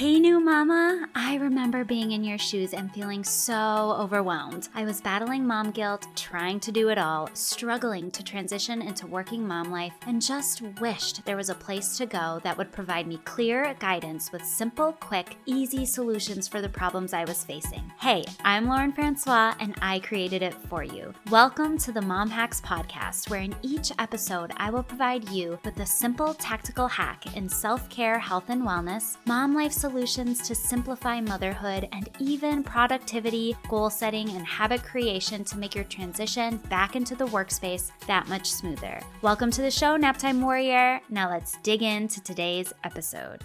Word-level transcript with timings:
Hey, 0.00 0.18
new 0.18 0.40
mama. 0.40 1.06
I 1.14 1.34
remember 1.34 1.84
being 1.84 2.12
in 2.12 2.24
your 2.24 2.38
shoes 2.38 2.72
and 2.72 2.90
feeling 2.90 3.22
so 3.22 3.94
overwhelmed. 4.00 4.70
I 4.74 4.84
was 4.84 5.02
battling 5.02 5.46
mom 5.46 5.72
guilt, 5.72 6.06
trying 6.16 6.58
to 6.60 6.72
do 6.72 6.88
it 6.88 6.96
all, 6.96 7.28
struggling 7.34 8.10
to 8.12 8.24
transition 8.24 8.80
into 8.80 9.06
working 9.06 9.46
mom 9.46 9.70
life, 9.70 9.92
and 10.06 10.22
just 10.22 10.62
wished 10.80 11.26
there 11.26 11.36
was 11.36 11.50
a 11.50 11.54
place 11.54 11.98
to 11.98 12.06
go 12.06 12.40
that 12.44 12.56
would 12.56 12.72
provide 12.72 13.06
me 13.06 13.18
clear 13.26 13.76
guidance 13.78 14.32
with 14.32 14.42
simple, 14.42 14.94
quick, 14.94 15.36
easy 15.44 15.84
solutions 15.84 16.48
for 16.48 16.62
the 16.62 16.68
problems 16.70 17.12
I 17.12 17.26
was 17.26 17.44
facing. 17.44 17.92
Hey, 18.00 18.24
I'm 18.42 18.68
Lauren 18.68 18.92
Francois, 18.92 19.52
and 19.60 19.74
I 19.82 19.98
created 19.98 20.40
it 20.40 20.54
for 20.70 20.82
you. 20.82 21.12
Welcome 21.30 21.76
to 21.76 21.92
the 21.92 22.00
Mom 22.00 22.30
Hacks 22.30 22.62
Podcast, 22.62 23.28
where 23.28 23.42
in 23.42 23.54
each 23.60 23.92
episode, 23.98 24.52
I 24.56 24.70
will 24.70 24.82
provide 24.82 25.28
you 25.28 25.58
with 25.62 25.78
a 25.78 25.84
simple 25.84 26.32
tactical 26.32 26.88
hack 26.88 27.36
in 27.36 27.50
self 27.50 27.90
care, 27.90 28.18
health, 28.18 28.48
and 28.48 28.62
wellness, 28.62 29.18
mom 29.26 29.54
life 29.54 29.72
solutions 29.72 29.89
solutions 29.90 30.40
to 30.46 30.54
simplify 30.54 31.20
motherhood 31.20 31.88
and 31.90 32.08
even 32.20 32.62
productivity, 32.62 33.56
goal 33.68 33.90
setting, 33.90 34.28
and 34.30 34.46
habit 34.46 34.84
creation 34.84 35.42
to 35.42 35.58
make 35.58 35.74
your 35.74 35.82
transition 35.84 36.58
back 36.68 36.94
into 36.94 37.16
the 37.16 37.26
workspace 37.26 37.90
that 38.06 38.28
much 38.28 38.48
smoother. 38.48 39.00
Welcome 39.20 39.50
to 39.50 39.62
the 39.62 39.70
show, 39.70 39.98
Naptime 39.98 40.42
Warrior. 40.42 41.00
Now 41.10 41.28
let's 41.28 41.56
dig 41.62 41.82
into 41.82 42.22
today's 42.22 42.72
episode. 42.84 43.40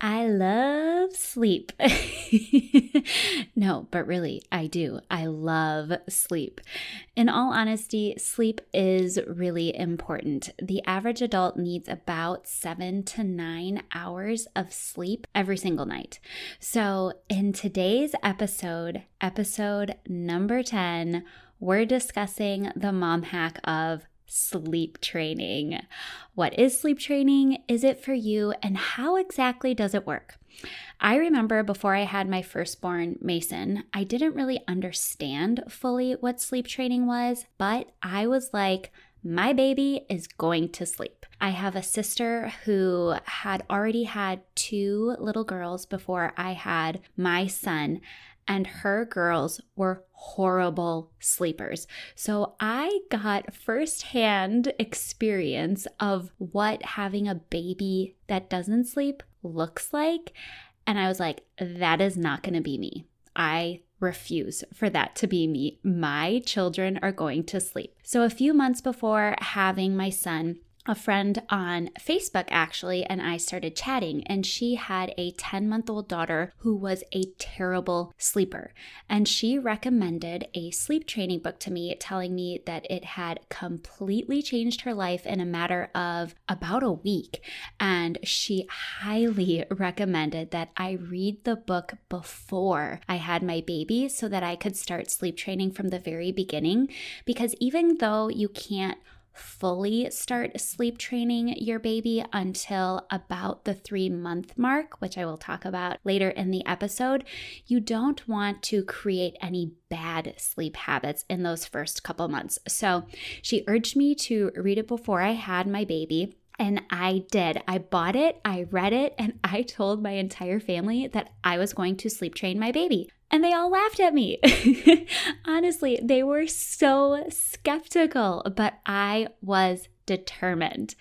I 0.00 0.26
love 0.26 1.16
sleep. 1.16 1.72
no, 3.56 3.88
but 3.90 4.06
really, 4.06 4.42
I 4.52 4.66
do. 4.66 5.00
I 5.10 5.24
love 5.24 5.90
sleep. 6.08 6.60
In 7.14 7.30
all 7.30 7.52
honesty, 7.52 8.14
sleep 8.18 8.60
is 8.74 9.18
really 9.26 9.74
important. 9.74 10.50
The 10.60 10.82
average 10.86 11.22
adult 11.22 11.56
needs 11.56 11.88
about 11.88 12.46
seven 12.46 13.04
to 13.04 13.24
nine 13.24 13.84
hours 13.94 14.46
of 14.54 14.72
sleep 14.72 15.26
every 15.34 15.56
single 15.56 15.86
night. 15.86 16.20
So, 16.60 17.14
in 17.30 17.54
today's 17.54 18.14
episode, 18.22 19.04
episode 19.22 19.94
number 20.06 20.62
10, 20.62 21.24
we're 21.58 21.86
discussing 21.86 22.70
the 22.76 22.92
mom 22.92 23.22
hack 23.22 23.58
of 23.64 24.06
sleep 24.26 25.00
training. 25.00 25.80
What 26.34 26.58
is 26.58 26.78
sleep 26.78 26.98
training? 26.98 27.62
Is 27.68 27.84
it 27.84 28.02
for 28.02 28.12
you? 28.14 28.52
And 28.62 28.76
how 28.76 29.16
exactly 29.16 29.74
does 29.74 29.94
it 29.94 30.06
work? 30.06 30.36
I 31.00 31.16
remember 31.16 31.62
before 31.62 31.94
I 31.94 32.04
had 32.04 32.28
my 32.28 32.42
firstborn, 32.42 33.18
Mason, 33.20 33.84
I 33.92 34.04
didn't 34.04 34.34
really 34.34 34.60
understand 34.66 35.64
fully 35.68 36.12
what 36.14 36.40
sleep 36.40 36.66
training 36.66 37.06
was, 37.06 37.44
but 37.58 37.90
I 38.02 38.26
was 38.26 38.50
like, 38.52 38.90
my 39.22 39.52
baby 39.52 40.06
is 40.08 40.26
going 40.26 40.68
to 40.70 40.86
sleep. 40.86 41.26
I 41.40 41.50
have 41.50 41.74
a 41.74 41.82
sister 41.82 42.52
who 42.64 43.16
had 43.24 43.64
already 43.68 44.04
had 44.04 44.42
two 44.54 45.16
little 45.18 45.44
girls 45.44 45.84
before 45.84 46.32
I 46.36 46.52
had 46.52 47.00
my 47.16 47.46
son, 47.46 48.00
and 48.48 48.66
her 48.66 49.04
girls 49.04 49.60
were 49.74 50.04
horrible 50.12 51.10
sleepers. 51.20 51.86
So 52.14 52.54
I 52.60 53.00
got 53.10 53.54
firsthand 53.54 54.72
experience 54.78 55.86
of 56.00 56.30
what 56.38 56.82
having 56.82 57.28
a 57.28 57.34
baby 57.34 58.16
that 58.28 58.50
doesn't 58.50 58.86
sleep 58.86 59.22
looks 59.42 59.92
like. 59.92 60.32
And 60.86 60.98
I 60.98 61.08
was 61.08 61.20
like, 61.20 61.42
that 61.58 62.00
is 62.00 62.16
not 62.16 62.42
going 62.42 62.54
to 62.54 62.60
be 62.60 62.78
me. 62.78 63.06
I 63.34 63.82
refuse 64.00 64.62
for 64.74 64.88
that 64.90 65.16
to 65.16 65.26
be 65.26 65.46
me. 65.46 65.78
My 65.82 66.42
children 66.44 66.98
are 67.02 67.12
going 67.12 67.44
to 67.44 67.60
sleep. 67.60 67.94
So, 68.02 68.22
a 68.22 68.30
few 68.30 68.54
months 68.54 68.80
before 68.80 69.34
having 69.38 69.96
my 69.96 70.10
son, 70.10 70.58
a 70.86 70.94
friend 70.94 71.42
on 71.50 71.90
Facebook 71.98 72.46
actually, 72.48 73.04
and 73.04 73.20
I 73.20 73.36
started 73.36 73.76
chatting, 73.76 74.26
and 74.26 74.46
she 74.46 74.76
had 74.76 75.12
a 75.18 75.32
10 75.32 75.68
month 75.68 75.90
old 75.90 76.08
daughter 76.08 76.52
who 76.58 76.74
was 76.74 77.02
a 77.12 77.24
terrible 77.38 78.12
sleeper. 78.18 78.72
And 79.08 79.26
she 79.26 79.58
recommended 79.58 80.48
a 80.54 80.70
sleep 80.70 81.06
training 81.06 81.40
book 81.40 81.58
to 81.60 81.72
me, 81.72 81.94
telling 81.98 82.34
me 82.34 82.60
that 82.66 82.86
it 82.90 83.04
had 83.04 83.40
completely 83.48 84.42
changed 84.42 84.82
her 84.82 84.94
life 84.94 85.26
in 85.26 85.40
a 85.40 85.44
matter 85.44 85.90
of 85.94 86.34
about 86.48 86.82
a 86.82 86.92
week. 86.92 87.42
And 87.80 88.18
she 88.22 88.66
highly 88.70 89.64
recommended 89.70 90.50
that 90.52 90.70
I 90.76 90.92
read 90.92 91.44
the 91.44 91.56
book 91.56 91.94
before 92.08 93.00
I 93.08 93.16
had 93.16 93.42
my 93.42 93.60
baby 93.60 94.08
so 94.08 94.28
that 94.28 94.42
I 94.42 94.56
could 94.56 94.76
start 94.76 95.10
sleep 95.10 95.36
training 95.36 95.72
from 95.72 95.88
the 95.88 95.98
very 95.98 96.32
beginning. 96.32 96.88
Because 97.24 97.54
even 97.60 97.98
though 97.98 98.28
you 98.28 98.48
can't 98.48 98.98
fully 99.36 100.10
start 100.10 100.60
sleep 100.60 100.98
training 100.98 101.48
your 101.56 101.78
baby 101.78 102.24
until 102.32 103.06
about 103.10 103.64
the 103.64 103.74
three 103.74 104.08
month 104.08 104.56
mark, 104.56 105.00
which 105.00 105.18
I 105.18 105.24
will 105.24 105.36
talk 105.36 105.64
about 105.64 105.98
later 106.04 106.30
in 106.30 106.50
the 106.50 106.64
episode, 106.66 107.24
you 107.66 107.80
don't 107.80 108.26
want 108.28 108.62
to 108.64 108.84
create 108.84 109.36
any 109.40 109.72
bad 109.88 110.34
sleep 110.38 110.76
habits 110.76 111.24
in 111.28 111.42
those 111.42 111.64
first 111.64 112.02
couple 112.02 112.28
months. 112.28 112.58
So 112.66 113.06
she 113.42 113.64
urged 113.66 113.96
me 113.96 114.14
to 114.16 114.50
read 114.56 114.78
it 114.78 114.88
before 114.88 115.20
I 115.20 115.32
had 115.32 115.66
my 115.66 115.84
baby. 115.84 116.36
And 116.58 116.82
I 116.90 117.24
did. 117.30 117.62
I 117.68 117.78
bought 117.78 118.16
it, 118.16 118.40
I 118.44 118.66
read 118.70 118.92
it, 118.92 119.14
and 119.18 119.38
I 119.44 119.62
told 119.62 120.02
my 120.02 120.12
entire 120.12 120.60
family 120.60 121.06
that 121.08 121.30
I 121.44 121.58
was 121.58 121.74
going 121.74 121.96
to 121.98 122.10
sleep 122.10 122.34
train 122.34 122.58
my 122.58 122.72
baby 122.72 123.10
and 123.30 123.42
they 123.42 123.52
all 123.52 123.70
laughed 123.70 124.00
at 124.00 124.14
me. 124.14 124.38
Honestly, 125.44 125.98
they 126.02 126.22
were 126.22 126.46
so 126.46 127.24
skeptical, 127.28 128.42
but 128.56 128.74
I 128.86 129.28
was 129.42 129.88
determined. 130.06 130.94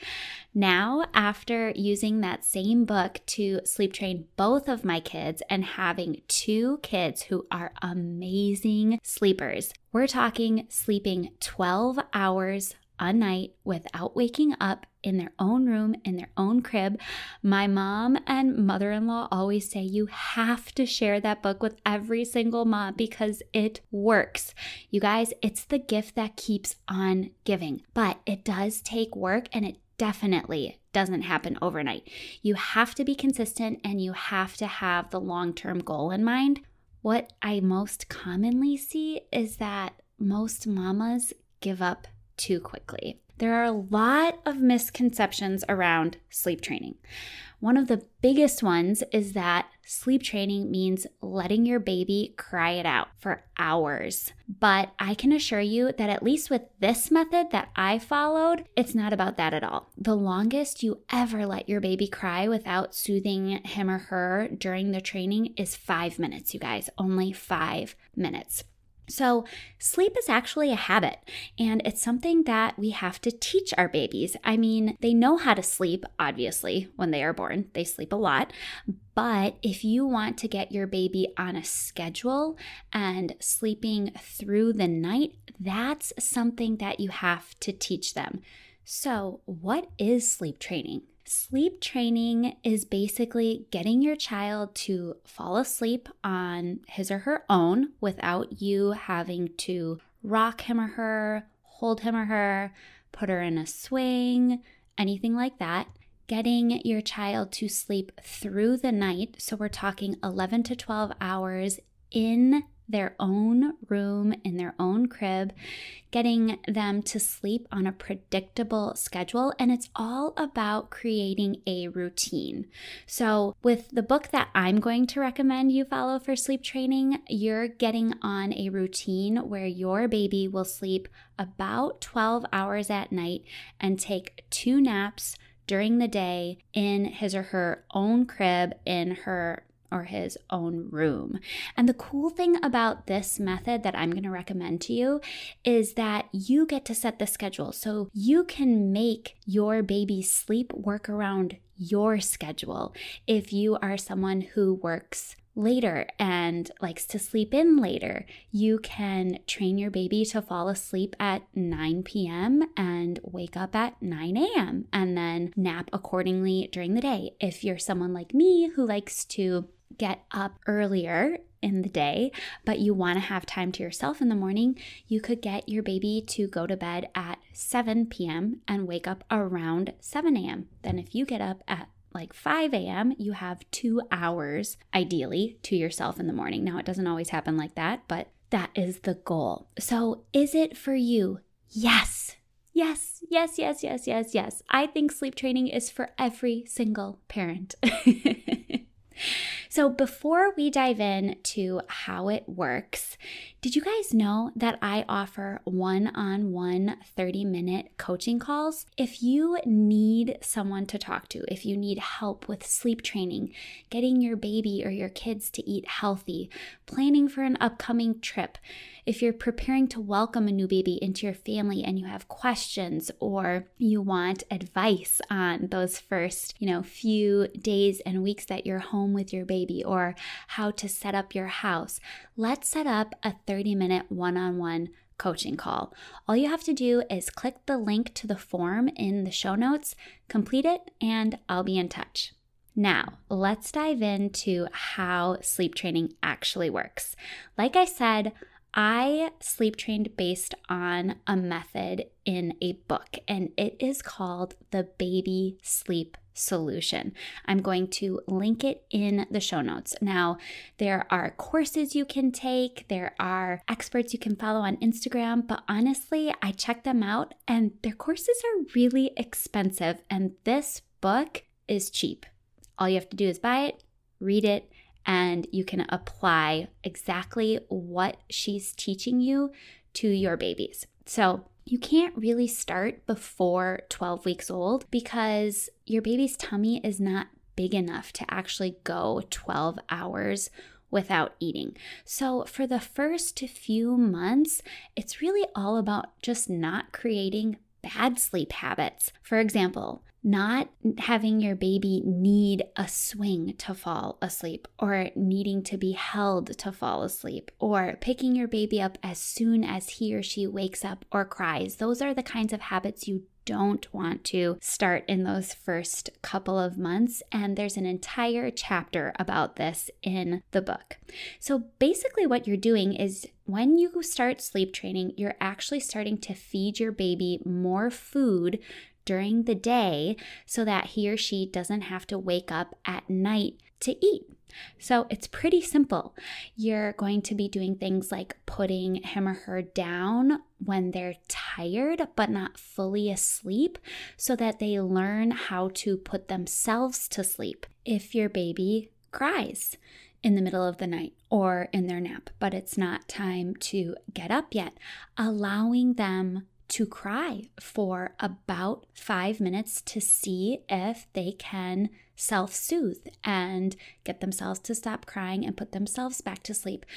Now, 0.54 1.06
after 1.14 1.72
using 1.76 2.22
that 2.22 2.44
same 2.44 2.86
book 2.86 3.20
to 3.28 3.62
sleep 3.66 3.94
train 3.94 4.26
both 4.36 4.68
of 4.68 4.84
my 4.84 5.00
kids 5.00 5.44
and 5.50 5.64
having 5.64 6.22
two 6.28 6.80
kids 6.82 7.24
who 7.24 7.46
are 7.52 7.74
amazing 7.82 9.00
sleepers, 9.04 9.74
we're 9.92 10.08
talking 10.08 10.66
sleeping 10.70 11.30
12 11.40 12.00
hours 12.14 12.76
a 13.00 13.14
night 13.14 13.54
without 13.64 14.16
waking 14.16 14.56
up 14.60 14.86
in 15.04 15.18
their 15.18 15.32
own 15.38 15.68
room, 15.68 15.96
in 16.04 16.18
their 16.18 16.32
own 16.36 16.62
crib. 16.62 17.00
My 17.44 17.68
mom 17.68 18.18
and 18.26 18.66
mother 18.66 18.92
in 18.92 19.08
law 19.08 19.28
always 19.32 19.70
say 19.70 19.82
you 19.82 20.08
have 20.08 20.74
to 20.74 20.86
share 20.86 21.20
that 21.20 21.44
book 21.44 21.62
with 21.62 21.80
every 21.86 22.26
single 22.26 22.66
mom 22.66 22.96
because 22.96 23.44
it 23.54 23.82
works. 23.92 24.54
You 24.90 25.00
guys, 25.00 25.32
it's 25.42 25.64
the 25.64 25.80
gift 25.80 26.16
that 26.16 26.38
keeps 26.38 26.76
on 26.88 27.32
giving, 27.44 27.84
but 27.94 28.20
it 28.26 28.44
does 28.44 28.82
take 28.82 29.16
work 29.16 29.48
and 29.54 29.66
it 29.66 29.78
definitely 29.98 30.80
doesn't 30.92 31.22
happen 31.24 31.58
overnight. 31.62 32.10
You 32.42 32.56
have 32.56 32.96
to 32.96 33.04
be 33.04 33.16
consistent 33.16 33.80
and 33.84 34.02
you 34.02 34.14
have 34.14 34.58
to 34.58 34.68
have 34.68 35.10
the 35.10 35.20
long 35.20 35.54
term 35.54 35.80
goal 35.80 36.12
in 36.12 36.24
mind. 36.24 36.62
What 37.02 37.34
I 37.42 37.60
most 37.60 38.10
commonly 38.10 38.78
see 38.78 39.22
is 39.32 39.58
that 39.58 39.94
most 40.18 40.66
mamas 40.66 41.34
give 41.60 41.82
up 41.82 42.08
too 42.38 42.60
quickly. 42.60 43.20
There 43.38 43.54
are 43.54 43.66
a 43.66 43.72
lot 43.72 44.40
of 44.46 44.62
misconceptions 44.62 45.66
around 45.68 46.18
sleep 46.30 46.62
training. 46.62 46.96
One 47.60 47.78
of 47.78 47.88
the 47.88 48.06
biggest 48.22 48.64
ones 48.64 49.04
is 49.12 49.34
that 49.34 49.68
sleep 49.84 50.24
training 50.24 50.70
means 50.70 51.08
letting 51.22 51.66
your 51.66 51.80
baby 51.80 52.34
cry 52.38 52.72
it 52.72 52.86
out 52.86 53.08
for 53.18 53.44
hours. 53.58 54.32
But 54.48 54.92
I 55.00 55.16
can 55.16 55.32
assure 55.32 55.62
you 55.62 55.92
that 55.98 56.10
at 56.10 56.24
least 56.24 56.50
with 56.50 56.62
this 56.80 57.12
method 57.12 57.48
that 57.52 57.70
I 57.76 58.00
followed, 58.00 58.66
it's 58.76 58.96
not 58.96 59.14
about 59.14 59.38
that 59.38 59.54
at 59.54 59.64
all. 59.64 59.90
The 59.98 60.16
longest 60.16 60.84
you 60.84 61.02
ever 61.12 61.46
let 61.46 61.68
your 61.68 61.82
baby 61.82 62.08
cry 62.08 62.48
without 62.48 62.94
soothing 62.94 63.64
him 63.64 63.90
or 63.90 63.98
her 63.98 64.48
during 64.48 64.92
the 64.92 65.02
training 65.02 65.54
is 65.58 65.76
five 65.76 66.20
minutes, 66.20 66.54
you 66.54 66.60
guys, 66.60 66.90
only 66.98 67.32
five 67.32 67.96
minutes. 68.16 68.64
So, 69.08 69.46
sleep 69.78 70.16
is 70.18 70.30
actually 70.30 70.72
a 70.72 70.76
habit, 70.76 71.20
and 71.60 71.82
it's 71.86 72.02
something 72.02 72.44
that 72.44 72.78
we 72.78 72.90
have 72.90 73.22
to 73.22 73.32
teach 73.32 73.74
our 73.78 73.88
babies. 73.88 74.36
I 74.44 74.58
mean, 74.58 74.98
they 75.02 75.14
know 75.14 75.38
how 75.38 75.54
to 75.54 75.64
sleep, 75.64 76.06
obviously, 76.18 76.90
when 76.96 77.12
they 77.12 77.24
are 77.24 77.34
born, 77.34 77.70
they 77.74 77.84
sleep 77.84 78.12
a 78.14 78.18
lot. 78.18 78.52
But 79.14 79.58
if 79.62 79.84
you 79.84 80.06
want 80.06 80.38
to 80.40 80.48
get 80.48 80.72
your 80.72 80.88
baby 80.88 81.34
on 81.38 81.56
a 81.56 81.64
schedule 81.64 82.58
and 82.92 83.36
sleeping 83.40 84.12
through 84.20 84.74
the 84.74 84.88
night, 84.88 85.34
that's 85.60 86.12
something 86.20 86.78
that 86.78 87.00
you 87.00 87.10
have 87.10 87.58
to 87.62 87.72
teach 87.72 88.14
them. 88.14 88.42
So, 88.84 89.42
what 89.46 89.90
is 89.98 90.32
sleep 90.32 90.60
training? 90.60 91.04
Sleep 91.28 91.82
training 91.82 92.56
is 92.64 92.86
basically 92.86 93.66
getting 93.72 94.04
your 94.04 94.16
child 94.16 94.76
to 94.76 95.16
fall 95.24 95.58
asleep 95.58 96.08
on 96.24 96.82
his 96.88 97.10
or 97.10 97.20
her 97.20 97.44
own 97.50 97.94
without 98.00 98.62
you 98.62 98.92
having 98.92 99.50
to 99.58 100.00
rock 100.22 100.62
him 100.62 100.80
or 100.80 100.86
her, 100.88 101.48
hold 101.64 102.02
him 102.02 102.16
or 102.16 102.26
her, 102.26 102.74
put 103.12 103.30
her 103.30 103.42
in 103.42 103.58
a 103.58 103.66
swing, 103.66 104.62
anything 105.00 105.34
like 105.34 105.58
that. 105.58 105.88
Getting 106.28 106.82
your 106.86 107.02
child 107.02 107.52
to 107.54 107.70
sleep 107.70 108.12
through 108.24 108.78
the 108.78 108.92
night. 108.92 109.38
So 109.40 109.56
we're 109.56 109.68
talking 109.68 110.18
11 110.24 110.62
to 110.64 110.76
12 110.76 111.12
hours 111.20 111.80
in 112.12 112.64
their 112.88 113.16
own 113.20 113.74
room 113.90 114.34
in 114.44 114.58
their 114.58 114.76
own 114.80 115.08
crib, 115.08 115.54
getting 116.12 116.60
them 116.68 117.02
to 117.02 117.20
sleep 117.20 117.68
on 117.72 117.88
a 117.88 117.92
predictable 117.92 118.96
schedule. 118.96 119.54
And 119.60 119.72
it's 119.72 119.90
all 119.96 120.34
about 120.38 120.90
creating 120.90 121.62
a 121.66 121.88
routine. 121.88 122.68
So, 123.06 123.56
with 123.64 123.90
the 123.92 124.04
book 124.04 124.30
that 124.30 124.50
I'm 124.54 124.80
going 124.80 125.08
to 125.08 125.20
recommend 125.20 125.72
you 125.72 125.86
follow 125.86 126.20
for 126.20 126.36
sleep 126.36 126.64
training, 126.64 127.20
you're 127.28 127.68
getting 127.68 128.14
on 128.22 128.54
a 128.54 128.70
routine 128.70 129.38
where 129.38 129.66
your 129.66 130.08
baby 130.08 130.48
will 130.48 130.66
sleep 130.66 131.08
about 131.38 132.02
12 132.02 132.46
hours 132.54 132.90
at 132.90 133.12
night 133.12 133.44
and 133.80 134.00
take 134.00 134.46
two 134.50 134.80
naps 134.80 135.36
during 135.68 135.98
the 135.98 136.08
day 136.08 136.60
in 136.74 137.06
his 137.06 137.34
or 137.34 137.44
her 137.44 137.84
own 137.92 138.26
crib 138.26 138.74
in 138.86 139.12
her 139.12 139.65
or 139.92 140.04
his 140.04 140.38
own 140.50 140.90
room. 140.90 141.40
And 141.78 141.88
the 141.88 141.94
cool 141.94 142.30
thing 142.30 142.64
about 142.64 143.08
this 143.08 143.40
method 143.40 143.84
that 143.84 143.96
I'm 143.96 144.12
going 144.12 144.24
to 144.24 144.30
recommend 144.30 144.82
to 144.82 144.94
you 144.94 145.22
is 145.64 145.94
that 145.94 146.28
you 146.32 146.66
get 146.66 146.86
to 146.86 146.96
set 146.96 147.20
the 147.20 147.28
schedule. 147.28 147.72
So 147.72 148.10
you 148.14 148.44
can 148.44 148.92
make 148.92 149.38
your 149.46 149.84
baby's 149.84 150.32
sleep 150.32 150.74
work 150.74 151.10
around 151.10 151.58
your 151.78 152.20
schedule. 152.20 152.94
If 153.28 153.52
you 153.52 153.78
are 153.82 153.98
someone 153.98 154.42
who 154.42 154.74
works 154.74 155.36
later 155.56 156.08
and 156.20 156.70
likes 156.82 157.06
to 157.08 157.20
sleep 157.20 157.54
in 157.54 157.78
later, 157.78 158.26
you 158.52 158.80
can 158.80 159.40
train 159.48 159.78
your 159.78 159.92
baby 159.92 160.26
to 160.26 160.42
fall 160.42 160.70
asleep 160.70 161.16
at 161.20 161.44
9 161.56 162.04
p.m. 162.04 162.64
and 162.76 163.20
wake 163.24 163.56
up 163.58 163.76
at 163.76 164.02
9 164.02 164.38
a.m. 164.38 164.86
and 164.92 165.18
then 165.18 165.54
nap 165.56 165.90
accordingly 165.94 166.70
during 166.72 166.94
the 166.94 167.02
day. 167.02 167.36
If 167.40 167.64
you're 167.64 167.78
someone 167.78 168.14
like 168.14 168.34
me 168.34 168.70
who 168.76 168.86
likes 168.86 169.26
to 169.26 169.68
get 169.98 170.24
up 170.32 170.60
earlier 170.68 171.38
in 171.62 171.82
the 171.82 171.90
day, 171.90 172.32
but 172.64 172.80
you 172.80 172.94
want 172.94 173.16
to 173.16 173.22
have 173.22 173.46
time 173.46 173.72
to 173.72 173.84
yourself 173.84 174.22
in 174.22 174.30
the 174.30 174.36
morning, 174.36 174.78
you 175.08 175.20
could 175.20 175.42
get 175.42 175.68
your 175.70 175.82
baby 175.82 176.24
to 176.28 176.48
go 176.48 176.68
to 176.68 176.78
bed 176.78 177.10
at 177.16 177.40
7 177.54 178.06
p.m. 178.08 178.62
and 178.68 178.88
wake 178.88 179.08
up 179.08 179.24
around 179.32 179.94
7 180.00 180.36
a.m. 180.38 180.68
Then, 180.84 181.00
if 181.00 181.16
you 181.16 181.26
get 181.26 181.42
up 181.42 181.64
at 181.68 181.88
like 182.16 182.34
5 182.34 182.74
a.m., 182.74 183.14
you 183.20 183.34
have 183.34 183.70
two 183.70 184.02
hours 184.12 184.78
ideally 184.94 185.60
to 185.64 185.76
yourself 185.76 186.20
in 186.20 186.26
the 186.26 186.34
morning. 186.34 186.64
Now, 186.64 186.80
it 186.80 186.86
doesn't 186.86 187.06
always 187.06 187.30
happen 187.30 187.58
like 187.58 187.76
that, 187.76 188.08
but 188.08 188.30
that 188.50 188.72
is 188.74 189.00
the 189.02 189.16
goal. 189.16 189.68
So, 189.78 190.24
is 190.34 190.56
it 190.56 190.76
for 190.76 190.96
you? 190.96 191.42
Yes. 191.70 192.38
Yes, 192.74 193.24
yes, 193.30 193.58
yes, 193.58 193.84
yes, 193.84 194.08
yes, 194.08 194.34
yes. 194.34 194.64
I 194.70 194.88
think 194.88 195.12
sleep 195.12 195.36
training 195.36 195.68
is 195.68 195.90
for 195.90 196.10
every 196.18 196.66
single 196.68 197.20
parent. 197.28 197.76
So, 199.76 199.90
before 199.90 200.54
we 200.56 200.70
dive 200.70 201.02
in 201.02 201.36
to 201.44 201.82
how 201.88 202.30
it 202.30 202.48
works, 202.48 203.18
did 203.60 203.76
you 203.76 203.82
guys 203.82 204.14
know 204.14 204.52
that 204.56 204.80
I 204.82 205.04
offer 205.10 205.60
one 205.66 206.16
on 206.16 206.54
one 206.54 206.96
30 207.18 207.44
minute 207.44 207.90
coaching 207.98 208.40
calls? 208.40 208.86
If 208.96 209.22
you 209.22 209.58
need 209.66 210.38
someone 210.40 210.86
to 210.86 210.98
talk 210.98 211.28
to, 211.30 211.44
if 211.52 211.66
you 211.66 211.76
need 211.76 211.98
help 211.98 212.48
with 212.48 212.66
sleep 212.66 213.02
training, 213.02 213.52
getting 213.90 214.22
your 214.22 214.38
baby 214.38 214.82
or 214.86 214.92
your 214.92 215.10
kids 215.10 215.50
to 215.50 215.70
eat 215.70 215.90
healthy, 215.90 216.50
planning 216.86 217.28
for 217.28 217.44
an 217.44 217.58
upcoming 217.60 218.22
trip, 218.22 218.58
if 219.06 219.22
you're 219.22 219.34
preparing 219.34 219.88
to 219.90 220.00
welcome 220.00 220.48
a 220.48 220.52
new 220.52 220.68
baby 220.68 220.98
into 221.02 221.26
your 221.28 221.36
family 221.36 221.84
and 221.84 222.00
you 222.00 222.06
have 222.06 222.28
questions 222.28 223.12
or 223.20 223.66
you 223.78 224.02
want 224.02 224.44
advice 224.50 225.22
on 225.30 225.68
those 225.70 226.00
first, 226.00 226.56
you 226.60 226.68
know, 226.68 226.82
few 226.82 227.48
days 227.50 228.00
and 228.06 228.24
weeks 228.24 228.46
that 228.46 228.66
you're 228.66 228.80
home 228.80 229.14
with 229.14 229.34
your 229.34 229.46
baby 229.46 229.65
or 229.86 230.16
how 230.48 230.72
to 230.72 230.88
set 230.90 231.16
up 231.16 231.36
your 231.36 231.48
house, 231.48 232.00
let's 232.38 232.70
set 232.70 232.88
up 232.88 233.16
a 233.24 233.36
30 233.48 233.76
minute 233.76 234.06
one 234.10 234.38
on 234.38 234.58
one 234.58 234.90
coaching 235.18 235.56
call. 235.56 235.94
All 236.28 236.36
you 236.36 236.50
have 236.50 236.64
to 236.64 236.74
do 236.74 237.04
is 237.10 237.30
click 237.30 237.56
the 237.66 237.78
link 237.78 238.14
to 238.16 238.28
the 238.28 238.38
form 238.38 238.90
in 238.90 239.24
the 239.24 239.32
show 239.32 239.56
notes, 239.56 239.96
complete 240.28 240.66
it, 240.66 240.92
and 241.02 241.38
I'll 241.48 241.64
be 241.64 241.78
in 241.78 241.90
touch. 241.90 242.34
Now, 242.76 243.20
let's 243.30 243.72
dive 243.72 244.02
into 244.02 244.68
how 244.72 245.38
sleep 245.42 245.76
training 245.76 246.14
actually 246.22 246.70
works. 246.70 247.16
Like 247.58 247.78
I 247.78 247.86
said, 247.86 248.34
I 248.76 249.32
sleep 249.40 249.78
trained 249.78 250.18
based 250.18 250.54
on 250.68 251.16
a 251.26 251.38
method 251.38 252.08
in 252.26 252.56
a 252.62 252.74
book, 252.74 253.18
and 253.26 253.52
it 253.56 253.78
is 253.80 254.02
called 254.02 254.56
the 254.72 254.90
Baby 254.98 255.58
Sleep 255.64 256.18
Solution. 256.34 257.14
I'm 257.46 257.62
going 257.62 257.88
to 257.92 258.20
link 258.28 258.66
it 258.66 258.84
in 258.90 259.28
the 259.32 259.40
show 259.40 259.62
notes. 259.62 259.96
Now, 260.02 260.38
there 260.78 261.08
are 261.10 261.32
courses 261.32 261.96
you 261.96 262.04
can 262.04 262.34
take, 262.34 262.86
there 262.90 263.16
are 263.18 263.62
experts 263.70 264.12
you 264.12 264.20
can 264.20 264.36
follow 264.36 264.60
on 264.60 264.76
Instagram, 264.78 265.48
but 265.48 265.64
honestly, 265.70 266.36
I 266.42 266.52
checked 266.52 266.84
them 266.84 267.02
out 267.02 267.34
and 267.48 267.72
their 267.82 267.94
courses 267.94 268.42
are 268.44 268.66
really 268.76 269.12
expensive, 269.16 270.02
and 270.10 270.34
this 270.44 270.82
book 271.00 271.44
is 271.70 271.90
cheap. 271.90 272.26
All 272.78 272.90
you 272.90 272.96
have 272.96 273.10
to 273.10 273.16
do 273.16 273.30
is 273.30 273.40
buy 273.40 273.60
it, 273.68 273.86
read 274.20 274.44
it, 274.44 274.70
and 275.06 275.48
you 275.52 275.64
can 275.64 275.86
apply 275.90 276.68
exactly 276.84 277.60
what 277.70 278.18
she's 278.30 278.74
teaching 278.74 279.20
you 279.20 279.52
to 279.94 280.08
your 280.08 280.38
babies. 280.38 280.88
So, 281.06 281.46
you 281.68 281.80
can't 281.80 282.16
really 282.16 282.48
start 282.48 283.08
before 283.08 283.82
12 283.90 284.24
weeks 284.24 284.52
old 284.52 284.90
because 284.92 285.68
your 285.88 286.04
baby's 286.04 286.38
tummy 286.38 286.80
is 286.84 287.00
not 287.00 287.28
big 287.56 287.74
enough 287.74 288.14
to 288.14 288.26
actually 288.30 288.78
go 288.84 289.24
12 289.32 289.80
hours 289.90 290.52
without 290.92 291.34
eating. 291.40 291.76
So, 292.04 292.46
for 292.46 292.68
the 292.68 292.80
first 292.80 293.40
few 293.40 293.98
months, 293.98 294.62
it's 294.96 295.22
really 295.22 295.48
all 295.56 295.78
about 295.78 296.20
just 296.22 296.50
not 296.50 296.92
creating 296.92 297.58
bad 297.86 298.20
sleep 298.20 298.52
habits. 298.52 299.12
For 299.22 299.40
example, 299.40 300.04
not 300.24 300.70
having 300.98 301.40
your 301.40 301.56
baby 301.56 302.02
need 302.04 302.64
a 302.76 302.88
swing 302.88 303.54
to 303.60 303.76
fall 303.76 304.18
asleep 304.24 304.68
or 304.80 305.10
needing 305.16 305.62
to 305.62 305.78
be 305.78 305.92
held 305.92 306.58
to 306.58 306.72
fall 306.72 307.04
asleep 307.04 307.52
or 307.60 307.98
picking 308.02 308.36
your 308.36 308.48
baby 308.48 308.82
up 308.82 308.98
as 309.04 309.20
soon 309.20 309.64
as 309.64 309.90
he 309.90 310.16
or 310.16 310.24
she 310.24 310.48
wakes 310.48 310.84
up 310.84 311.06
or 311.12 311.26
cries. 311.26 311.76
Those 311.76 312.02
are 312.02 312.16
the 312.16 312.24
kinds 312.24 312.54
of 312.54 312.62
habits 312.62 313.08
you 313.08 313.24
don't 313.46 313.94
want 313.94 314.24
to 314.24 314.58
start 314.60 315.06
in 315.08 315.24
those 315.24 315.54
first 315.54 316.10
couple 316.24 316.58
of 316.58 316.80
months. 316.80 317.22
And 317.32 317.56
there's 317.56 317.78
an 317.78 317.86
entire 317.86 318.50
chapter 318.50 319.14
about 319.20 319.58
this 319.58 319.92
in 320.02 320.42
the 320.50 320.62
book. 320.64 320.98
So 321.40 321.66
basically, 321.78 322.26
what 322.26 322.48
you're 322.48 322.58
doing 322.58 322.94
is 322.94 323.28
when 323.46 323.78
you 323.78 324.02
start 324.02 324.42
sleep 324.42 324.74
training, 324.74 325.14
you're 325.18 325.36
actually 325.40 325.80
starting 325.80 326.18
to 326.20 326.34
feed 326.34 326.80
your 326.80 326.92
baby 326.92 327.40
more 327.46 327.90
food 327.90 328.60
during 329.06 329.44
the 329.44 329.56
day 329.56 330.18
so 330.46 330.66
that 330.66 330.88
he 330.88 331.10
or 331.10 331.16
she 331.16 331.46
doesn't 331.46 331.82
have 331.82 332.08
to 332.08 332.18
wake 332.18 332.52
up 332.52 332.76
at 332.86 333.08
night 333.10 333.54
to 333.82 334.06
eat. 334.06 334.24
So 334.80 335.06
it's 335.10 335.28
pretty 335.28 335.62
simple. 335.62 336.16
You're 336.56 336.94
going 336.94 337.22
to 337.24 337.36
be 337.36 337.48
doing 337.48 337.76
things 337.76 338.12
like 338.12 338.38
putting 338.46 338.96
him 339.04 339.28
or 339.28 339.34
her 339.34 339.62
down 339.62 340.40
when 340.64 340.92
they're 340.92 341.16
tired 341.28 342.08
but 342.16 342.30
not 342.30 342.58
fully 342.58 343.12
asleep 343.12 343.78
so 344.18 344.36
that 344.38 344.60
they 344.60 344.80
learn 344.80 345.32
how 345.32 345.70
to 345.74 345.98
put 345.98 346.30
themselves 346.30 347.08
to 347.10 347.24
sleep 347.24 347.66
if 347.84 348.16
your 348.16 348.30
baby 348.30 348.92
cries 349.12 349.78
in 350.26 350.34
the 350.34 350.42
middle 350.42 350.68
of 350.68 350.78
the 350.78 350.88
night 350.88 351.14
or 351.30 351.70
in 351.72 351.86
their 351.86 352.00
nap, 352.00 352.32
but 352.40 352.52
it's 352.52 352.80
not 352.80 353.08
time 353.08 353.56
to 353.56 353.96
get 354.12 354.32
up 354.32 354.48
yet, 354.50 354.74
allowing 355.16 355.94
them 355.94 356.48
to 356.68 356.88
cry 356.88 357.44
for 357.60 358.16
about 358.20 358.88
five 358.96 359.40
minutes 359.40 359.84
to 359.84 360.02
see 360.02 360.64
if 360.68 361.06
they 361.14 361.32
can 361.32 361.90
self 362.16 362.56
soothe 362.56 363.06
and 363.24 363.76
get 364.04 364.20
themselves 364.20 364.60
to 364.60 364.74
stop 364.74 365.06
crying 365.06 365.46
and 365.46 365.56
put 365.56 365.74
themselves 365.74 366.22
back 366.22 366.42
to 366.42 366.56
sleep. 366.56 366.88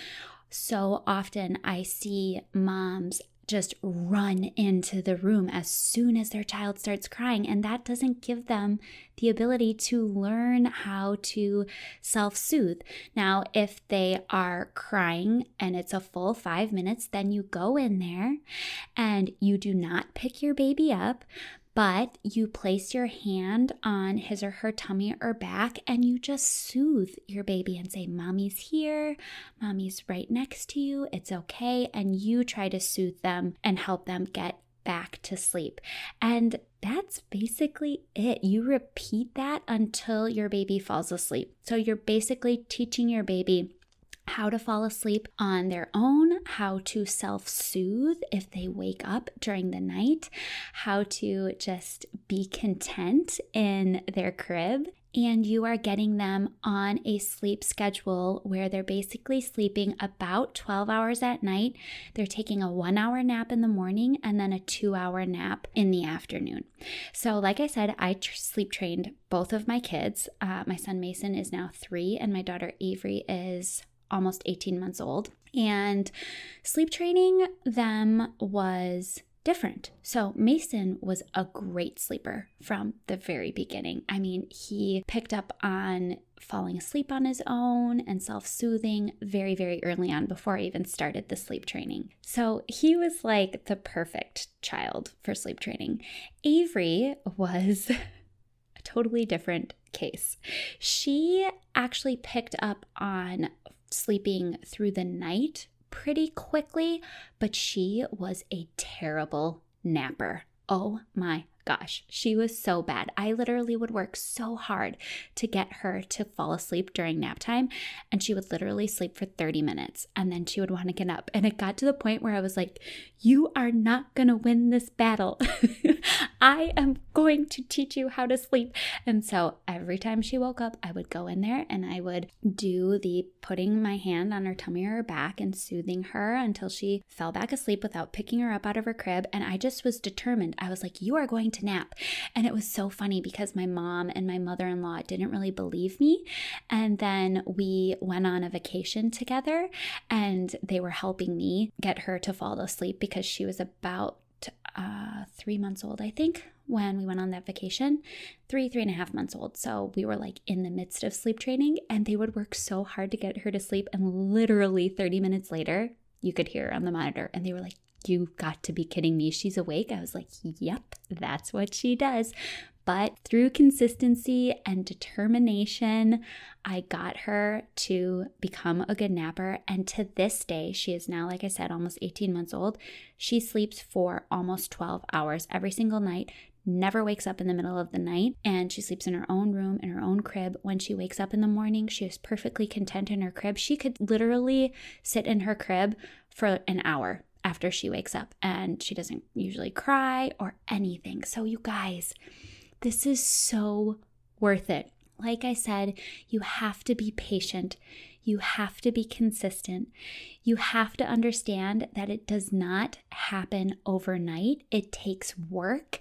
So 0.48 1.02
often 1.06 1.58
I 1.62 1.82
see 1.82 2.40
moms 2.54 3.20
just 3.48 3.74
run 3.82 4.44
into 4.56 5.02
the 5.02 5.16
room 5.16 5.48
as 5.48 5.68
soon 5.68 6.16
as 6.16 6.30
their 6.30 6.44
child 6.44 6.78
starts 6.78 7.08
crying. 7.08 7.48
And 7.48 7.64
that 7.64 7.84
doesn't 7.84 8.20
give 8.20 8.46
them 8.46 8.78
the 9.16 9.28
ability 9.28 9.74
to 9.74 10.06
learn 10.06 10.66
how 10.66 11.16
to 11.22 11.66
self 12.00 12.36
soothe. 12.36 12.80
Now, 13.16 13.42
if 13.54 13.80
they 13.88 14.20
are 14.30 14.70
crying 14.74 15.46
and 15.58 15.74
it's 15.74 15.92
a 15.92 16.00
full 16.00 16.34
five 16.34 16.72
minutes, 16.72 17.08
then 17.08 17.32
you 17.32 17.42
go 17.42 17.76
in 17.76 17.98
there 17.98 18.36
and 18.96 19.32
you 19.40 19.58
do 19.58 19.74
not 19.74 20.14
pick 20.14 20.42
your 20.42 20.54
baby 20.54 20.92
up, 20.92 21.24
but 21.78 22.18
you 22.24 22.48
place 22.48 22.92
your 22.92 23.06
hand 23.06 23.70
on 23.84 24.16
his 24.16 24.42
or 24.42 24.50
her 24.50 24.72
tummy 24.72 25.14
or 25.20 25.32
back 25.32 25.78
and 25.86 26.04
you 26.04 26.18
just 26.18 26.44
soothe 26.66 27.14
your 27.28 27.44
baby 27.44 27.78
and 27.78 27.92
say, 27.92 28.04
Mommy's 28.04 28.58
here, 28.58 29.14
Mommy's 29.62 30.02
right 30.08 30.28
next 30.28 30.70
to 30.70 30.80
you, 30.80 31.06
it's 31.12 31.30
okay. 31.30 31.88
And 31.94 32.16
you 32.16 32.42
try 32.42 32.68
to 32.68 32.80
soothe 32.80 33.22
them 33.22 33.54
and 33.62 33.78
help 33.78 34.06
them 34.06 34.24
get 34.24 34.58
back 34.82 35.20
to 35.22 35.36
sleep. 35.36 35.80
And 36.20 36.58
that's 36.82 37.20
basically 37.30 38.00
it. 38.12 38.42
You 38.42 38.64
repeat 38.64 39.36
that 39.36 39.62
until 39.68 40.28
your 40.28 40.48
baby 40.48 40.80
falls 40.80 41.12
asleep. 41.12 41.54
So 41.62 41.76
you're 41.76 41.94
basically 41.94 42.64
teaching 42.68 43.08
your 43.08 43.22
baby 43.22 43.76
how 44.28 44.50
to 44.50 44.58
fall 44.58 44.84
asleep 44.84 45.28
on 45.38 45.68
their 45.68 45.88
own, 45.94 46.44
how 46.44 46.80
to 46.84 47.04
self 47.04 47.48
soothe 47.48 48.18
if 48.30 48.50
they 48.50 48.68
wake 48.68 49.02
up 49.04 49.30
during 49.40 49.70
the 49.70 49.80
night, 49.80 50.30
how 50.72 51.02
to 51.04 51.52
just 51.58 52.06
be 52.28 52.46
content 52.46 53.40
in 53.52 54.02
their 54.12 54.30
crib, 54.30 54.86
and 55.14 55.46
you 55.46 55.64
are 55.64 55.76
getting 55.76 56.18
them 56.18 56.54
on 56.62 57.00
a 57.04 57.18
sleep 57.18 57.64
schedule 57.64 58.40
where 58.44 58.68
they're 58.68 58.82
basically 58.82 59.40
sleeping 59.40 59.94
about 60.00 60.54
12 60.54 60.90
hours 60.90 61.22
at 61.22 61.42
night. 61.42 61.74
They're 62.14 62.26
taking 62.26 62.62
a 62.62 62.70
one 62.70 62.98
hour 62.98 63.22
nap 63.22 63.50
in 63.50 63.62
the 63.62 63.68
morning 63.68 64.18
and 64.22 64.38
then 64.38 64.52
a 64.52 64.60
two 64.60 64.94
hour 64.94 65.24
nap 65.24 65.66
in 65.74 65.90
the 65.90 66.04
afternoon. 66.04 66.64
So, 67.12 67.38
like 67.38 67.58
I 67.58 67.66
said, 67.66 67.94
I 67.98 68.12
tr- 68.14 68.34
sleep 68.34 68.70
trained 68.70 69.12
both 69.30 69.52
of 69.52 69.66
my 69.66 69.80
kids. 69.80 70.28
Uh, 70.40 70.64
my 70.66 70.76
son 70.76 71.00
Mason 71.00 71.34
is 71.34 71.52
now 71.52 71.70
three, 71.74 72.18
and 72.20 72.32
my 72.32 72.42
daughter 72.42 72.72
Avery 72.80 73.24
is 73.28 73.82
almost 74.10 74.42
18 74.46 74.78
months 74.78 75.00
old. 75.00 75.30
And 75.54 76.10
sleep 76.62 76.90
training 76.90 77.46
them 77.64 78.34
was 78.38 79.22
different. 79.48 79.90
So, 80.02 80.34
Mason 80.36 80.98
was 81.00 81.22
a 81.32 81.44
great 81.44 81.98
sleeper 81.98 82.48
from 82.62 82.92
the 83.06 83.16
very 83.16 83.50
beginning. 83.50 84.02
I 84.06 84.18
mean, 84.18 84.46
he 84.50 85.04
picked 85.06 85.32
up 85.32 85.56
on 85.62 86.18
falling 86.38 86.76
asleep 86.76 87.10
on 87.10 87.24
his 87.24 87.42
own 87.46 88.00
and 88.00 88.22
self 88.22 88.46
soothing 88.46 89.12
very, 89.22 89.54
very 89.54 89.80
early 89.82 90.12
on 90.12 90.26
before 90.26 90.58
I 90.58 90.62
even 90.64 90.84
started 90.84 91.28
the 91.30 91.36
sleep 91.36 91.64
training. 91.64 92.12
So, 92.20 92.62
he 92.68 92.94
was 92.94 93.24
like 93.24 93.64
the 93.64 93.76
perfect 93.76 94.48
child 94.60 95.12
for 95.22 95.34
sleep 95.34 95.60
training. 95.60 96.02
Avery 96.44 97.14
was 97.36 97.90
a 98.76 98.82
totally 98.84 99.24
different 99.24 99.72
case. 99.92 100.36
She 100.78 101.48
actually 101.74 102.16
picked 102.16 102.54
up 102.60 102.84
on 102.98 103.48
sleeping 103.90 104.58
through 104.64 104.92
the 104.92 105.04
night 105.04 105.68
pretty 105.90 106.28
quickly, 106.28 107.02
but 107.38 107.54
she 107.54 108.04
was 108.10 108.44
a 108.52 108.68
terrible 108.76 109.62
napper. 109.82 110.44
Oh 110.68 111.00
my 111.14 111.44
gosh, 111.68 112.02
she 112.08 112.34
was 112.34 112.58
so 112.58 112.80
bad. 112.80 113.12
I 113.14 113.32
literally 113.32 113.76
would 113.76 113.90
work 113.90 114.16
so 114.16 114.56
hard 114.56 114.96
to 115.34 115.46
get 115.46 115.70
her 115.82 116.00
to 116.00 116.24
fall 116.24 116.54
asleep 116.54 116.94
during 116.94 117.20
nap 117.20 117.38
time, 117.38 117.68
and 118.10 118.22
she 118.22 118.32
would 118.32 118.50
literally 118.50 118.86
sleep 118.86 119.18
for 119.18 119.26
30 119.26 119.60
minutes 119.60 120.06
and 120.16 120.32
then 120.32 120.46
she 120.46 120.62
would 120.62 120.70
want 120.70 120.86
to 120.86 120.94
get 120.94 121.10
up. 121.10 121.30
And 121.34 121.44
it 121.44 121.58
got 121.58 121.76
to 121.78 121.84
the 121.84 121.92
point 121.92 122.22
where 122.22 122.34
I 122.34 122.40
was 122.40 122.56
like, 122.56 122.78
You 123.20 123.52
are 123.54 123.70
not 123.70 124.14
going 124.14 124.28
to 124.28 124.36
win 124.36 124.70
this 124.70 124.88
battle. 124.88 125.38
I 126.40 126.72
am 126.76 126.98
going 127.14 127.46
to 127.46 127.62
teach 127.62 127.96
you 127.96 128.08
how 128.08 128.26
to 128.26 128.38
sleep. 128.38 128.74
And 129.04 129.24
so 129.24 129.58
every 129.66 129.98
time 129.98 130.22
she 130.22 130.38
woke 130.38 130.60
up, 130.60 130.76
I 130.82 130.92
would 130.92 131.10
go 131.10 131.26
in 131.26 131.40
there 131.40 131.66
and 131.68 131.84
I 131.84 132.00
would 132.00 132.28
do 132.54 132.98
the 132.98 133.26
putting 133.40 133.82
my 133.82 133.96
hand 133.96 134.32
on 134.32 134.46
her 134.46 134.54
tummy 134.54 134.86
or 134.86 134.96
her 134.96 135.02
back 135.02 135.40
and 135.40 135.56
soothing 135.56 136.04
her 136.04 136.34
until 136.34 136.68
she 136.68 137.02
fell 137.08 137.32
back 137.32 137.52
asleep 137.52 137.82
without 137.82 138.12
picking 138.12 138.40
her 138.40 138.52
up 138.52 138.66
out 138.66 138.76
of 138.76 138.84
her 138.84 138.94
crib. 138.94 139.26
And 139.32 139.42
I 139.44 139.56
just 139.56 139.84
was 139.84 139.98
determined. 139.98 140.54
I 140.58 140.70
was 140.70 140.82
like, 140.82 141.02
You 141.02 141.16
are 141.16 141.26
going 141.26 141.50
to 141.52 141.57
to 141.58 141.64
nap. 141.64 141.94
And 142.34 142.46
it 142.46 142.52
was 142.52 142.66
so 142.66 142.88
funny 142.88 143.20
because 143.20 143.56
my 143.56 143.66
mom 143.66 144.10
and 144.14 144.26
my 144.26 144.38
mother 144.38 144.66
in 144.66 144.82
law 144.82 145.00
didn't 145.06 145.30
really 145.30 145.50
believe 145.50 146.00
me. 146.00 146.24
And 146.70 146.98
then 146.98 147.42
we 147.46 147.96
went 148.00 148.26
on 148.26 148.44
a 148.44 148.50
vacation 148.50 149.10
together 149.10 149.68
and 150.10 150.54
they 150.62 150.80
were 150.80 150.90
helping 150.90 151.36
me 151.36 151.72
get 151.80 152.00
her 152.00 152.18
to 152.20 152.32
fall 152.32 152.58
asleep 152.60 153.00
because 153.00 153.26
she 153.26 153.44
was 153.44 153.60
about 153.60 154.18
uh, 154.76 155.24
three 155.36 155.58
months 155.58 155.82
old, 155.82 156.00
I 156.00 156.10
think, 156.10 156.44
when 156.66 156.98
we 156.98 157.06
went 157.06 157.20
on 157.20 157.30
that 157.30 157.46
vacation. 157.46 158.02
Three, 158.48 158.68
three 158.68 158.82
and 158.82 158.90
a 158.90 158.94
half 158.94 159.12
months 159.12 159.34
old. 159.34 159.56
So 159.56 159.92
we 159.96 160.04
were 160.04 160.16
like 160.16 160.40
in 160.46 160.62
the 160.62 160.70
midst 160.70 161.02
of 161.02 161.12
sleep 161.12 161.40
training, 161.40 161.78
and 161.90 162.06
they 162.06 162.16
would 162.16 162.36
work 162.36 162.54
so 162.54 162.84
hard 162.84 163.10
to 163.10 163.16
get 163.16 163.38
her 163.38 163.50
to 163.50 163.60
sleep. 163.60 163.88
And 163.92 164.32
literally 164.32 164.88
30 164.88 165.20
minutes 165.20 165.50
later, 165.50 165.90
you 166.20 166.32
could 166.32 166.48
hear 166.48 166.70
on 166.72 166.84
the 166.84 166.90
monitor, 166.90 167.30
and 167.32 167.44
they 167.44 167.52
were 167.52 167.60
like, 167.60 167.76
you 168.06 168.30
got 168.36 168.62
to 168.62 168.72
be 168.72 168.84
kidding 168.84 169.16
me. 169.16 169.30
She's 169.30 169.58
awake. 169.58 169.90
I 169.90 170.00
was 170.00 170.14
like, 170.14 170.28
Yep, 170.42 170.94
that's 171.10 171.52
what 171.52 171.74
she 171.74 171.96
does. 171.96 172.32
But 172.84 173.18
through 173.22 173.50
consistency 173.50 174.54
and 174.64 174.82
determination, 174.82 176.24
I 176.64 176.84
got 176.88 177.18
her 177.18 177.64
to 177.76 178.26
become 178.40 178.82
a 178.88 178.94
good 178.94 179.10
napper. 179.10 179.58
And 179.68 179.86
to 179.88 180.08
this 180.16 180.42
day, 180.42 180.72
she 180.72 180.94
is 180.94 181.06
now, 181.06 181.26
like 181.28 181.44
I 181.44 181.48
said, 181.48 181.70
almost 181.70 181.98
18 182.00 182.32
months 182.32 182.54
old. 182.54 182.78
She 183.18 183.40
sleeps 183.40 183.82
for 183.82 184.24
almost 184.30 184.70
12 184.70 185.04
hours 185.12 185.46
every 185.50 185.70
single 185.70 186.00
night, 186.00 186.32
never 186.68 187.02
wakes 187.02 187.26
up 187.26 187.40
in 187.40 187.48
the 187.48 187.54
middle 187.54 187.78
of 187.78 187.90
the 187.90 187.98
night 187.98 188.34
and 188.44 188.70
she 188.70 188.80
sleeps 188.80 189.06
in 189.06 189.14
her 189.14 189.26
own 189.28 189.52
room 189.52 189.80
in 189.82 189.88
her 189.88 190.00
own 190.00 190.20
crib 190.20 190.56
when 190.62 190.78
she 190.78 190.94
wakes 190.94 191.18
up 191.18 191.34
in 191.34 191.40
the 191.40 191.48
morning 191.48 191.88
she 191.88 192.04
is 192.04 192.18
perfectly 192.18 192.66
content 192.66 193.10
in 193.10 193.22
her 193.22 193.30
crib 193.30 193.58
she 193.58 193.76
could 193.76 193.96
literally 193.98 194.72
sit 195.02 195.26
in 195.26 195.40
her 195.40 195.54
crib 195.54 195.96
for 196.28 196.60
an 196.68 196.80
hour 196.84 197.24
after 197.44 197.70
she 197.70 197.88
wakes 197.88 198.14
up 198.14 198.34
and 198.42 198.82
she 198.82 198.94
doesn't 198.94 199.24
usually 199.34 199.70
cry 199.70 200.30
or 200.38 200.54
anything. 200.68 201.24
So, 201.24 201.44
you 201.44 201.58
guys, 201.62 202.12
this 202.80 203.06
is 203.06 203.24
so 203.24 203.98
worth 204.38 204.68
it. 204.70 204.90
Like 205.18 205.44
I 205.44 205.54
said, 205.54 205.94
you 206.28 206.40
have 206.40 206.84
to 206.84 206.94
be 206.94 207.10
patient. 207.10 207.76
You 208.28 208.40
have 208.40 208.82
to 208.82 208.92
be 208.92 209.04
consistent. 209.04 209.88
You 210.42 210.56
have 210.56 210.98
to 210.98 211.04
understand 211.04 211.88
that 211.94 212.10
it 212.10 212.26
does 212.26 212.52
not 212.52 212.98
happen 213.08 213.76
overnight. 213.86 214.64
It 214.70 214.92
takes 214.92 215.38
work. 215.38 215.98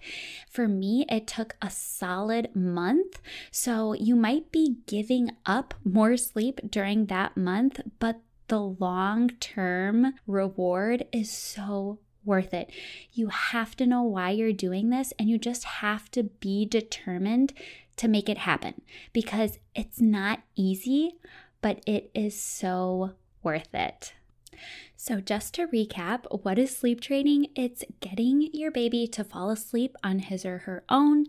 For 0.50 0.68
me, 0.68 1.06
it 1.08 1.26
took 1.26 1.56
a 1.62 1.70
solid 1.70 2.54
month. 2.54 3.22
So 3.50 3.94
you 3.94 4.18
might 4.18 4.52
be 4.52 4.76
giving 4.88 5.38
up 5.46 5.74
more 5.86 6.18
sleep 6.18 6.60
during 6.70 7.06
that 7.06 7.38
month, 7.38 7.80
but 7.98 8.20
the 8.50 8.60
long 8.60 9.30
term 9.40 10.16
reward 10.28 11.06
is 11.14 11.32
so 11.32 12.00
worth 12.26 12.54
it. 12.54 12.70
You 13.14 13.30
have 13.30 13.78
to 13.78 13.88
know 13.88 14.04
why 14.04 14.32
you're 14.32 14.52
doing 14.52 14.90
this 14.90 15.14
and 15.18 15.30
you 15.30 15.38
just 15.38 15.64
have 15.64 16.12
to 16.12 16.24
be 16.24 16.66
determined 16.66 17.54
to 17.96 18.10
make 18.10 18.28
it 18.30 18.40
happen 18.40 18.82
because 19.14 19.60
it's 19.74 20.02
not 20.02 20.42
easy, 20.56 21.16
but 21.62 21.82
it 21.86 22.12
is 22.14 22.40
so 22.40 23.12
worth 23.44 23.74
it. 23.74 24.14
So, 25.00 25.22
just 25.22 25.54
to 25.54 25.68
recap, 25.68 26.26
what 26.44 26.58
is 26.58 26.76
sleep 26.76 27.02
training? 27.02 27.50
It's 27.56 27.84
getting 28.00 28.50
your 28.52 28.72
baby 28.72 29.06
to 29.10 29.24
fall 29.24 29.52
asleep 29.52 29.96
on 30.04 30.18
his 30.18 30.44
or 30.44 30.60
her 30.60 30.84
own, 30.90 31.28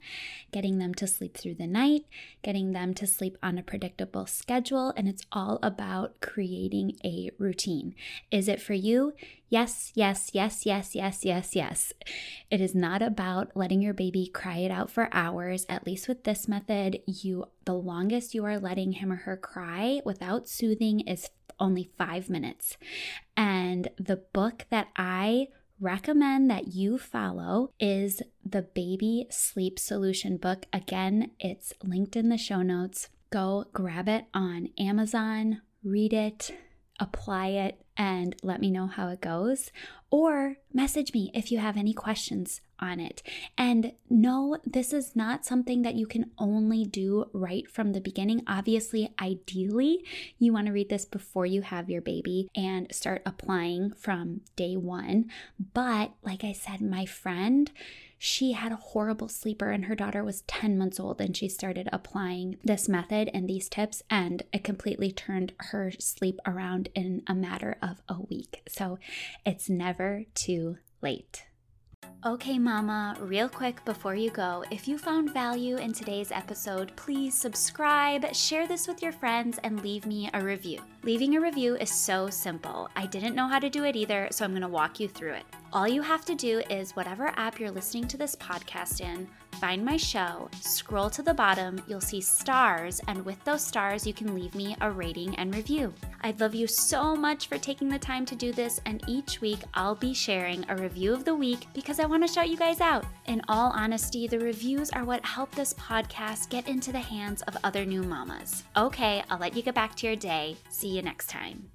getting 0.53 0.79
them 0.79 0.95
to 0.95 1.07
sleep 1.07 1.37
through 1.37 1.57
the 1.57 1.67
night, 1.67 2.07
getting 2.43 2.73
them 2.73 2.95
to 2.95 3.07
sleep 3.07 3.37
on 3.43 3.59
a 3.59 3.63
predictable 3.63 4.25
schedule, 4.25 4.95
and 4.97 5.07
it's 5.07 5.27
all 5.33 5.59
about 5.63 6.23
creating 6.23 6.97
a 7.05 7.31
routine. 7.39 7.95
Is 8.31 8.49
it 8.49 8.63
for 8.63 8.73
you? 8.73 9.13
Yes, 9.51 9.93
yes, 9.95 10.31
yes, 10.33 10.65
yes, 10.65 10.95
yes, 10.95 11.25
yes, 11.27 11.55
yes. 11.55 11.93
It 12.51 12.63
is 12.63 12.75
not 12.75 13.03
about 13.03 13.55
letting 13.55 13.83
your 13.83 13.95
baby 13.95 14.31
cry 14.33 14.59
it 14.59 14.71
out 14.71 14.91
for 14.91 15.11
hours. 15.13 15.67
At 15.69 15.87
least 15.87 16.09
with 16.09 16.25
this 16.25 16.49
method, 16.49 17.01
you 17.07 17.45
the 17.67 17.75
longest 17.75 18.35
you 18.35 18.47
are 18.47 18.59
letting 18.59 18.93
him 18.93 19.13
or 19.13 19.17
her 19.17 19.37
cry 19.37 20.01
without 20.07 20.49
soothing 20.49 21.01
is 21.01 21.29
only 21.61 21.91
five 21.97 22.29
minutes. 22.29 22.77
And 23.37 23.89
the 23.99 24.17
book 24.17 24.67
that 24.71 24.89
I 24.97 25.49
recommend 25.81 26.51
that 26.51 26.69
you 26.69 26.99
follow 26.99 27.73
is 27.79 28.23
the 28.45 28.63
Baby 28.63 29.27
Sleep 29.31 29.79
Solution 29.79 30.37
book. 30.37 30.67
Again, 30.73 31.33
it's 31.39 31.73
linked 31.83 32.17
in 32.17 32.29
the 32.29 32.39
show 32.39 32.63
notes. 32.63 33.09
Go 33.31 33.67
grab 33.73 34.09
it 34.09 34.25
on 34.33 34.71
Amazon, 34.79 35.61
read 35.85 36.13
it, 36.13 36.51
apply 36.99 37.49
it, 37.49 37.81
and 37.97 38.35
let 38.43 38.61
me 38.61 38.71
know 38.71 38.87
how 38.87 39.09
it 39.09 39.21
goes. 39.21 39.71
Or 40.11 40.57
message 40.73 41.13
me 41.13 41.31
if 41.35 41.53
you 41.53 41.59
have 41.59 41.77
any 41.77 41.93
questions 41.93 42.61
on 42.81 43.01
it. 43.01 43.23
And 43.57 43.93
no, 44.09 44.57
this 44.65 44.93
is 44.93 45.15
not 45.15 45.45
something 45.45 45.83
that 45.83 45.97
you 45.97 46.07
can 46.07 46.31
only 46.39 46.85
do 46.85 47.29
right 47.33 47.71
from 47.71 47.93
the 47.93 48.01
beginning. 48.01 48.43
Obviously, 48.47 49.13
ideally, 49.21 50.05
you 50.39 50.53
want 50.53 50.67
to 50.67 50.73
read 50.73 50.89
this 50.89 51.05
before 51.05 51.47
you 51.47 51.63
have 51.63 51.91
your 51.91 52.01
baby 52.01 52.49
and 52.55 52.93
start 52.95 53.23
applying 53.27 53.93
from 53.93 54.41
day 54.57 54.77
one. 54.77 55.27
But 55.75 56.13
like 56.23 56.45
I 56.45 56.53
said, 56.53 56.81
my 56.81 57.05
friend, 57.05 57.71
she 58.19 58.53
had 58.53 58.73
a 58.73 58.77
horrible 58.77 59.29
sleeper 59.29 59.71
and 59.71 59.85
her 59.85 59.95
daughter 59.95 60.25
was 60.25 60.43
10 60.43 60.77
months 60.77 60.99
old 60.99 61.21
and 61.21 61.37
she 61.37 61.49
started 61.49 61.89
applying 61.93 62.57
this 62.65 62.89
method 62.89 63.31
and 63.33 63.49
these 63.49 63.69
tips 63.69 64.03
and 64.11 64.43
it 64.53 64.65
completely 64.65 65.13
turned 65.13 65.53
her 65.59 65.93
sleep 66.01 66.41
around 66.45 66.89
in 66.97 67.23
a 67.29 67.35
matter 67.35 67.77
of 67.81 68.03
a 68.09 68.21
week. 68.23 68.63
So 68.69 68.99
it's 69.47 69.71
never 69.99 70.25
too 70.35 70.79
late. 71.03 71.45
Okay, 72.27 72.59
Mama, 72.59 73.17
real 73.21 73.49
quick 73.49 73.85
before 73.85 74.15
you 74.15 74.31
go, 74.31 74.65
if 74.71 74.89
you 74.89 74.99
found 74.99 75.33
value 75.33 75.77
in 75.77 75.93
today's 75.93 76.33
episode, 76.33 76.93
please 76.97 77.35
subscribe, 77.35 78.35
share 78.35 78.67
this 78.67 78.89
with 78.89 79.03
your 79.03 79.13
friends, 79.13 79.59
and 79.63 79.83
leave 79.83 80.05
me 80.05 80.29
a 80.35 80.43
review. 80.43 80.81
Leaving 81.05 81.37
a 81.37 81.41
review 81.41 81.77
is 81.77 81.91
so 81.93 82.29
simple. 82.29 82.89
I 82.97 83.07
didn't 83.07 83.37
know 83.37 83.47
how 83.47 83.61
to 83.61 83.71
do 83.71 83.85
it 83.85 83.95
either, 83.95 84.29
so 84.33 84.45
I'm 84.45 84.51
going 84.51 84.63
to 84.63 84.69
walk 84.69 84.99
you 84.99 85.09
through 85.09 85.35
it. 85.35 85.45
All 85.71 85.87
you 85.87 86.01
have 86.01 86.25
to 86.25 86.35
do 86.35 86.63
is 86.71 86.97
whatever 86.97 87.27
app 87.37 87.61
you're 87.61 87.71
listening 87.71 88.09
to 88.09 88.17
this 88.17 88.35
podcast 88.35 89.03
in, 89.03 89.29
find 89.61 89.85
my 89.85 89.99
show, 89.99 90.49
scroll 90.63 91.11
to 91.11 91.23
the 91.23 91.35
bottom, 91.35 91.83
you'll 91.87 92.01
see 92.01 92.23
stars, 92.23 93.03
and 93.07 93.23
with 93.23 93.43
those 93.45 93.67
stars, 93.67 94.07
you 94.07 94.15
can 94.15 94.35
leave 94.35 94.55
me 94.55 94.77
a 94.81 94.91
rating 94.91 95.35
and 95.37 95.55
review. 95.55 95.93
I'd 96.23 96.41
love 96.41 96.55
you 96.55 96.67
so 96.67 97.15
much 97.15 97.49
for 97.49 97.59
taking 97.59 97.91
the 97.91 97.99
time 97.99 98.25
to 98.27 98.35
do 98.35 98.51
this, 98.51 98.81
and 98.87 99.05
each 99.07 99.43
week 99.43 99.59
I'll 99.75 99.95
be 99.95 100.15
sharing 100.15 100.65
a 100.71 100.77
review 100.77 101.13
of 101.13 101.27
the 101.27 101.35
week 101.35 101.67
because 101.75 102.01
I 102.01 102.07
want 102.07 102.27
to 102.27 102.33
shout 102.33 102.49
you 102.49 102.57
guys 102.57 102.81
out. 102.81 103.05
In 103.27 103.43
all 103.49 103.71
honesty, 103.73 104.27
the 104.27 104.39
reviews 104.39 104.89
are 104.91 105.05
what 105.05 105.25
help 105.27 105.55
this 105.55 105.75
podcast 105.75 106.49
get 106.49 106.67
into 106.67 106.93
the 106.93 106.99
hands 106.99 107.43
of 107.43 107.59
other 107.63 107.85
new 107.85 108.03
mamas. 108.03 108.65
Okay, 108.75 109.23
I'll 109.29 109.39
let 109.39 109.55
you 109.55 109.61
get 109.61 109.75
back 109.75 109.95
to 109.97 110.07
your 110.07 110.17
day. 110.17 110.57
See 110.71 110.89
you 110.89 111.03
next 111.03 111.29
time. 111.29 111.71